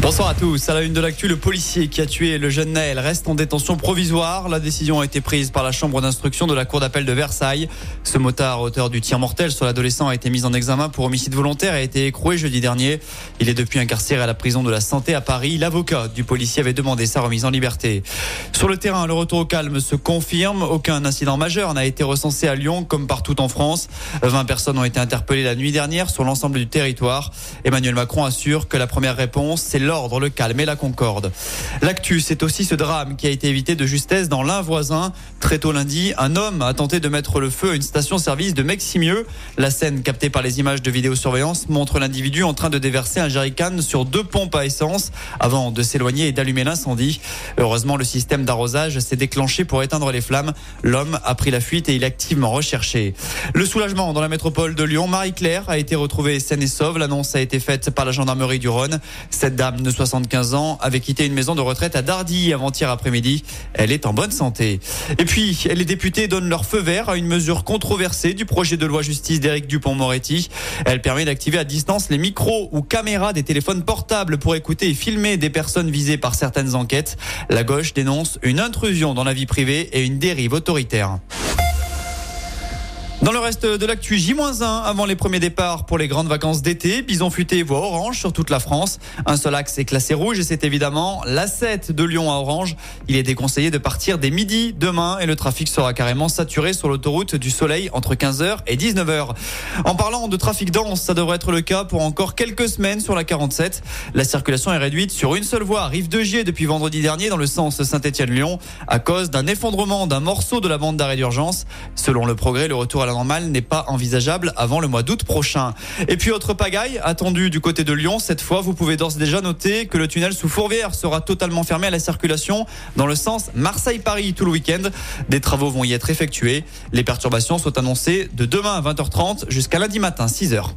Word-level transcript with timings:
Bonsoir 0.00 0.28
à 0.28 0.34
tous. 0.34 0.68
À 0.68 0.74
la 0.74 0.82
une 0.82 0.92
de 0.92 1.00
l'actu, 1.00 1.26
le 1.26 1.36
policier 1.36 1.88
qui 1.88 2.02
a 2.02 2.06
tué 2.06 2.36
le 2.36 2.50
jeune 2.50 2.72
Naël 2.72 2.98
reste 2.98 3.26
en 3.28 3.34
détention 3.34 3.76
provisoire. 3.76 4.48
La 4.50 4.60
décision 4.60 5.00
a 5.00 5.04
été 5.04 5.22
prise 5.22 5.50
par 5.50 5.62
la 5.62 5.72
chambre 5.72 6.02
d'instruction 6.02 6.46
de 6.46 6.52
la 6.54 6.66
cour 6.66 6.80
d'appel 6.80 7.06
de 7.06 7.12
Versailles. 7.12 7.68
Ce 8.04 8.18
motard, 8.18 8.60
auteur 8.60 8.90
du 8.90 9.00
tir 9.00 9.18
mortel 9.18 9.50
sur 9.50 9.64
l'adolescent, 9.64 10.06
a 10.06 10.14
été 10.14 10.28
mis 10.28 10.44
en 10.44 10.52
examen 10.52 10.90
pour 10.90 11.06
homicide 11.06 11.34
volontaire 11.34 11.74
et 11.74 11.78
a 11.78 11.80
été 11.80 12.06
écroué 12.06 12.36
jeudi 12.36 12.60
dernier. 12.60 13.00
Il 13.40 13.48
est 13.48 13.54
depuis 13.54 13.78
incarcéré 13.78 14.22
à 14.22 14.26
la 14.26 14.34
prison 14.34 14.62
de 14.62 14.70
la 14.70 14.82
santé 14.82 15.14
à 15.14 15.22
Paris. 15.22 15.56
L'avocat 15.56 16.08
du 16.08 16.24
policier 16.24 16.60
avait 16.60 16.74
demandé 16.74 17.06
sa 17.06 17.22
remise 17.22 17.46
en 17.46 17.50
liberté. 17.50 18.02
Sur 18.52 18.68
le 18.68 18.76
terrain, 18.76 19.06
le 19.06 19.14
retour 19.14 19.40
au 19.40 19.46
calme 19.46 19.80
se 19.80 19.96
confirme. 19.96 20.62
Aucun 20.62 21.04
incident 21.06 21.38
majeur 21.38 21.72
n'a 21.72 21.86
été 21.86 22.04
recensé 22.04 22.46
à 22.48 22.54
Lyon 22.54 22.84
comme 22.84 23.06
partout 23.06 23.40
en 23.40 23.48
France. 23.48 23.88
20 24.22 24.44
personnes 24.44 24.78
ont 24.78 24.84
été 24.84 25.00
interpellées 25.00 25.44
la 25.44 25.54
nuit 25.54 25.72
dernière 25.72 26.10
sur 26.10 26.22
l'ensemble 26.22 26.58
du 26.58 26.66
territoire. 26.66 27.32
Emmanuel 27.64 27.94
Macron 27.94 28.24
assure 28.24 28.68
que 28.68 28.76
la 28.76 28.86
première 28.86 29.16
réponse, 29.16 29.62
c'est 29.62 29.85
l'ordre, 29.86 30.20
le 30.20 30.28
calme 30.28 30.60
et 30.60 30.66
la 30.66 30.76
concorde. 30.76 31.32
L'actu, 31.80 32.20
c'est 32.20 32.42
aussi 32.42 32.64
ce 32.64 32.74
drame 32.74 33.16
qui 33.16 33.26
a 33.26 33.30
été 33.30 33.48
évité 33.48 33.74
de 33.74 33.86
justesse 33.86 34.28
dans 34.28 34.42
l'un 34.42 34.60
voisin. 34.60 35.12
Très 35.40 35.58
tôt 35.58 35.72
lundi, 35.72 36.12
un 36.18 36.36
homme 36.36 36.60
a 36.60 36.74
tenté 36.74 37.00
de 37.00 37.08
mettre 37.08 37.40
le 37.40 37.48
feu 37.48 37.70
à 37.70 37.74
une 37.74 37.82
station-service 37.82 38.54
de 38.54 38.62
Meximieux. 38.62 39.26
La 39.56 39.70
scène 39.70 40.02
captée 40.02 40.28
par 40.28 40.42
les 40.42 40.58
images 40.58 40.82
de 40.82 40.90
vidéosurveillance 40.90 41.68
montre 41.68 41.98
l'individu 41.98 42.42
en 42.42 42.54
train 42.54 42.70
de 42.70 42.78
déverser 42.78 43.20
un 43.20 43.28
jerrycan 43.28 43.80
sur 43.80 44.04
deux 44.04 44.24
pompes 44.24 44.54
à 44.54 44.66
essence 44.66 45.12
avant 45.40 45.70
de 45.70 45.82
s'éloigner 45.82 46.28
et 46.28 46.32
d'allumer 46.32 46.64
l'incendie. 46.64 47.20
Heureusement, 47.58 47.96
le 47.96 48.04
système 48.04 48.44
d'arrosage 48.44 48.98
s'est 48.98 49.16
déclenché 49.16 49.64
pour 49.64 49.82
éteindre 49.82 50.10
les 50.10 50.20
flammes. 50.20 50.52
L'homme 50.82 51.18
a 51.24 51.34
pris 51.34 51.50
la 51.50 51.60
fuite 51.60 51.88
et 51.88 51.94
il 51.94 52.02
est 52.02 52.06
activement 52.06 52.50
recherché. 52.50 53.14
Le 53.54 53.66
soulagement 53.66 54.12
dans 54.12 54.20
la 54.20 54.28
métropole 54.28 54.74
de 54.74 54.84
Lyon. 54.84 55.06
Marie-Claire 55.08 55.64
a 55.68 55.78
été 55.78 55.94
retrouvée 55.94 56.40
saine 56.40 56.62
et 56.62 56.66
sauve. 56.66 56.98
L'annonce 56.98 57.34
a 57.34 57.40
été 57.40 57.60
faite 57.60 57.90
par 57.90 58.04
la 58.04 58.12
gendarmerie 58.12 58.58
du 58.58 58.68
Rhône. 58.68 59.00
Cette 59.30 59.56
dame 59.56 59.65
de 59.72 59.90
75 59.90 60.54
ans 60.54 60.78
avait 60.80 61.00
quitté 61.00 61.26
une 61.26 61.32
maison 61.32 61.54
de 61.54 61.60
retraite 61.60 61.96
à 61.96 62.02
Dardy 62.02 62.52
avant-hier 62.52 62.88
après-midi. 62.88 63.42
Elle 63.74 63.90
est 63.90 64.06
en 64.06 64.12
bonne 64.12 64.30
santé. 64.30 64.80
Et 65.18 65.24
puis, 65.24 65.58
les 65.72 65.84
députés 65.84 66.28
donnent 66.28 66.48
leur 66.48 66.64
feu 66.64 66.78
vert 66.78 67.08
à 67.08 67.16
une 67.16 67.26
mesure 67.26 67.64
controversée 67.64 68.34
du 68.34 68.44
projet 68.44 68.76
de 68.76 68.86
loi 68.86 69.02
justice 69.02 69.40
d'Éric 69.40 69.66
Dupont-Moretti. 69.66 70.48
Elle 70.84 71.02
permet 71.02 71.24
d'activer 71.24 71.58
à 71.58 71.64
distance 71.64 72.10
les 72.10 72.18
micros 72.18 72.68
ou 72.72 72.82
caméras 72.82 73.32
des 73.32 73.42
téléphones 73.42 73.82
portables 73.82 74.38
pour 74.38 74.54
écouter 74.54 74.88
et 74.88 74.94
filmer 74.94 75.36
des 75.36 75.50
personnes 75.50 75.90
visées 75.90 76.18
par 76.18 76.34
certaines 76.34 76.74
enquêtes. 76.74 77.16
La 77.50 77.64
gauche 77.64 77.92
dénonce 77.92 78.38
une 78.42 78.60
intrusion 78.60 79.14
dans 79.14 79.24
la 79.24 79.34
vie 79.34 79.46
privée 79.46 79.88
et 79.92 80.04
une 80.04 80.18
dérive 80.18 80.52
autoritaire. 80.52 81.18
Dans 83.26 83.32
le 83.32 83.40
reste 83.40 83.66
de 83.66 83.86
l'actu, 83.86 84.18
J-1 84.18 84.62
avant 84.62 85.04
les 85.04 85.16
premiers 85.16 85.40
départs 85.40 85.84
pour 85.84 85.98
les 85.98 86.06
grandes 86.06 86.28
vacances 86.28 86.62
d'été. 86.62 87.02
Bison 87.02 87.28
futé 87.28 87.64
voie 87.64 87.78
orange 87.78 88.20
sur 88.20 88.32
toute 88.32 88.50
la 88.50 88.60
France. 88.60 89.00
Un 89.26 89.36
seul 89.36 89.56
axe 89.56 89.78
est 89.78 89.84
classé 89.84 90.14
rouge 90.14 90.38
et 90.38 90.44
c'est 90.44 90.62
évidemment 90.62 91.22
l'A7 91.26 91.90
de 91.90 92.04
Lyon 92.04 92.30
à 92.30 92.36
Orange. 92.36 92.76
Il 93.08 93.16
est 93.16 93.24
déconseillé 93.24 93.72
de 93.72 93.78
partir 93.78 94.18
dès 94.18 94.30
midi 94.30 94.72
demain 94.78 95.18
et 95.18 95.26
le 95.26 95.34
trafic 95.34 95.66
sera 95.66 95.92
carrément 95.92 96.28
saturé 96.28 96.72
sur 96.72 96.88
l'autoroute 96.88 97.34
du 97.34 97.50
Soleil 97.50 97.90
entre 97.92 98.14
15h 98.14 98.58
et 98.68 98.76
19h. 98.76 99.30
En 99.84 99.96
parlant 99.96 100.28
de 100.28 100.36
trafic 100.36 100.70
dense, 100.70 101.02
ça 101.02 101.12
devrait 101.12 101.34
être 101.34 101.50
le 101.50 101.62
cas 101.62 101.82
pour 101.82 102.02
encore 102.02 102.36
quelques 102.36 102.68
semaines 102.68 103.00
sur 103.00 103.16
la 103.16 103.24
47. 103.24 103.82
La 104.14 104.22
circulation 104.22 104.72
est 104.72 104.78
réduite 104.78 105.10
sur 105.10 105.34
une 105.34 105.42
seule 105.42 105.64
voie, 105.64 105.88
rive 105.88 106.08
de 106.08 106.20
Gier 106.20 106.44
depuis 106.44 106.66
vendredi 106.66 107.02
dernier 107.02 107.28
dans 107.28 107.36
le 107.36 107.46
sens 107.46 107.82
Saint-Étienne-Lyon 107.82 108.60
à 108.86 109.00
cause 109.00 109.30
d'un 109.30 109.48
effondrement 109.48 110.06
d'un 110.06 110.20
morceau 110.20 110.60
de 110.60 110.68
la 110.68 110.78
bande 110.78 110.96
d'arrêt 110.96 111.16
d'urgence. 111.16 111.66
Selon 111.96 112.24
le 112.24 112.36
progrès, 112.36 112.68
le 112.68 112.76
retour 112.76 113.02
à 113.02 113.06
la 113.06 113.15
normale 113.16 113.46
n'est 113.46 113.62
pas 113.62 113.86
envisageable 113.88 114.52
avant 114.56 114.78
le 114.78 114.88
mois 114.88 115.02
d'août 115.02 115.24
prochain. 115.24 115.72
Et 116.06 116.18
puis 116.18 116.32
autre 116.32 116.52
pagaille 116.52 117.00
attendue 117.02 117.48
du 117.48 117.60
côté 117.60 117.82
de 117.82 117.94
Lyon. 117.94 118.18
Cette 118.18 118.42
fois, 118.42 118.60
vous 118.60 118.74
pouvez 118.74 118.98
d'ores 118.98 119.16
et 119.16 119.18
déjà 119.18 119.40
noter 119.40 119.86
que 119.86 119.96
le 119.96 120.06
tunnel 120.06 120.34
sous 120.34 120.50
Fourvière 120.50 120.94
sera 120.94 121.22
totalement 121.22 121.64
fermé 121.64 121.86
à 121.86 121.90
la 121.90 121.98
circulation 121.98 122.66
dans 122.96 123.06
le 123.06 123.14
sens 123.14 123.46
Marseille-Paris 123.54 124.34
tout 124.34 124.44
le 124.44 124.50
week-end. 124.50 124.90
Des 125.30 125.40
travaux 125.40 125.70
vont 125.70 125.84
y 125.84 125.94
être 125.94 126.10
effectués. 126.10 126.64
Les 126.92 127.04
perturbations 127.04 127.56
sont 127.56 127.78
annoncées 127.78 128.28
de 128.34 128.44
demain 128.44 128.74
à 128.74 128.82
20h30 128.82 129.46
jusqu'à 129.48 129.78
lundi 129.78 129.98
matin 129.98 130.26
6h. 130.26 130.72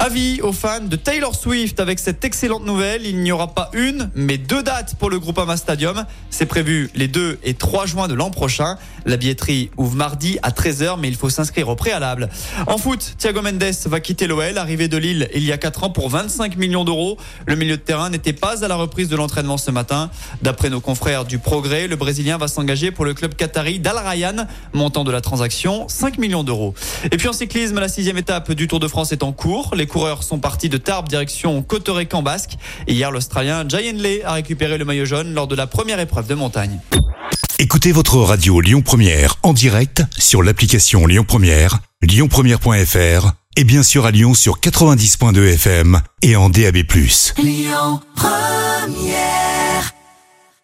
Avis 0.00 0.40
aux 0.42 0.52
fans 0.52 0.80
de 0.80 0.94
Taylor 0.94 1.34
Swift 1.34 1.80
avec 1.80 1.98
cette 1.98 2.24
excellente 2.24 2.64
nouvelle. 2.64 3.04
Il 3.04 3.18
n'y 3.18 3.32
aura 3.32 3.48
pas 3.48 3.68
une, 3.72 4.10
mais 4.14 4.38
deux 4.38 4.62
dates 4.62 4.94
pour 4.94 5.10
le 5.10 5.18
Groupama 5.18 5.56
Stadium. 5.56 6.04
C'est 6.30 6.46
prévu 6.46 6.88
les 6.94 7.08
2 7.08 7.40
et 7.42 7.54
3 7.54 7.86
juin 7.86 8.06
de 8.06 8.14
l'an 8.14 8.30
prochain. 8.30 8.76
La 9.06 9.16
billetterie 9.16 9.70
ouvre 9.76 9.96
mardi 9.96 10.38
à 10.44 10.50
13h, 10.50 11.00
mais 11.00 11.08
il 11.08 11.16
faut 11.16 11.30
s'inscrire 11.30 11.68
au 11.68 11.74
préalable. 11.74 12.28
En 12.68 12.78
foot, 12.78 13.14
Thiago 13.18 13.42
Mendes 13.42 13.64
va 13.86 13.98
quitter 13.98 14.28
l'OL, 14.28 14.56
arrivé 14.56 14.86
de 14.86 14.96
Lille 14.96 15.28
il 15.34 15.42
y 15.44 15.50
a 15.50 15.58
4 15.58 15.84
ans 15.84 15.90
pour 15.90 16.08
25 16.10 16.56
millions 16.56 16.84
d'euros. 16.84 17.18
Le 17.46 17.56
milieu 17.56 17.76
de 17.76 17.82
terrain 17.82 18.08
n'était 18.08 18.32
pas 18.32 18.64
à 18.64 18.68
la 18.68 18.76
reprise 18.76 19.08
de 19.08 19.16
l'entraînement 19.16 19.56
ce 19.56 19.72
matin. 19.72 20.10
D'après 20.42 20.70
nos 20.70 20.80
confrères 20.80 21.24
du 21.24 21.40
Progrès, 21.40 21.88
le 21.88 21.96
Brésilien 21.96 22.38
va 22.38 22.46
s'engager 22.46 22.92
pour 22.92 23.04
le 23.04 23.14
club 23.14 23.34
qatari 23.34 23.80
d'Al 23.80 23.98
Rayyan, 23.98 24.46
montant 24.74 25.02
de 25.02 25.10
la 25.10 25.20
transaction 25.20 25.88
5 25.88 26.18
millions 26.18 26.44
d'euros. 26.44 26.74
Et 27.10 27.16
puis 27.16 27.26
en 27.26 27.32
cyclisme, 27.32 27.80
la 27.80 27.88
sixième 27.88 28.18
étape 28.18 28.52
du 28.52 28.68
Tour 28.68 28.78
de 28.78 28.86
France 28.86 29.10
est 29.10 29.24
en 29.24 29.32
cours. 29.32 29.74
Coureurs 29.88 30.22
sont 30.22 30.38
partis 30.38 30.68
de 30.68 30.76
Tarbes 30.76 31.08
direction 31.08 31.60
Cotorecamp 31.62 32.22
basque. 32.22 32.56
Et 32.86 32.94
hier, 32.94 33.10
l'Australien 33.10 33.64
Jay 33.68 33.92
Lee 33.92 34.22
a 34.22 34.34
récupéré 34.34 34.78
le 34.78 34.84
maillot 34.84 35.04
jaune 35.04 35.34
lors 35.34 35.48
de 35.48 35.56
la 35.56 35.66
première 35.66 35.98
épreuve 35.98 36.28
de 36.28 36.34
montagne. 36.34 36.78
Écoutez 37.58 37.90
votre 37.90 38.18
radio 38.18 38.60
Lyon 38.60 38.82
Première 38.82 39.34
en 39.42 39.52
direct 39.52 40.04
sur 40.16 40.44
l'application 40.44 41.06
Lyon 41.06 41.24
Première, 41.26 41.80
lyonpremière.fr 42.02 43.32
et 43.56 43.64
bien 43.64 43.82
sûr 43.82 44.06
à 44.06 44.12
Lyon 44.12 44.34
sur 44.34 44.60
90.2 44.60 45.54
FM 45.54 46.00
et 46.22 46.36
en 46.36 46.50
DAB+. 46.50 46.76
Lyon 47.42 48.00
Première 48.14 49.47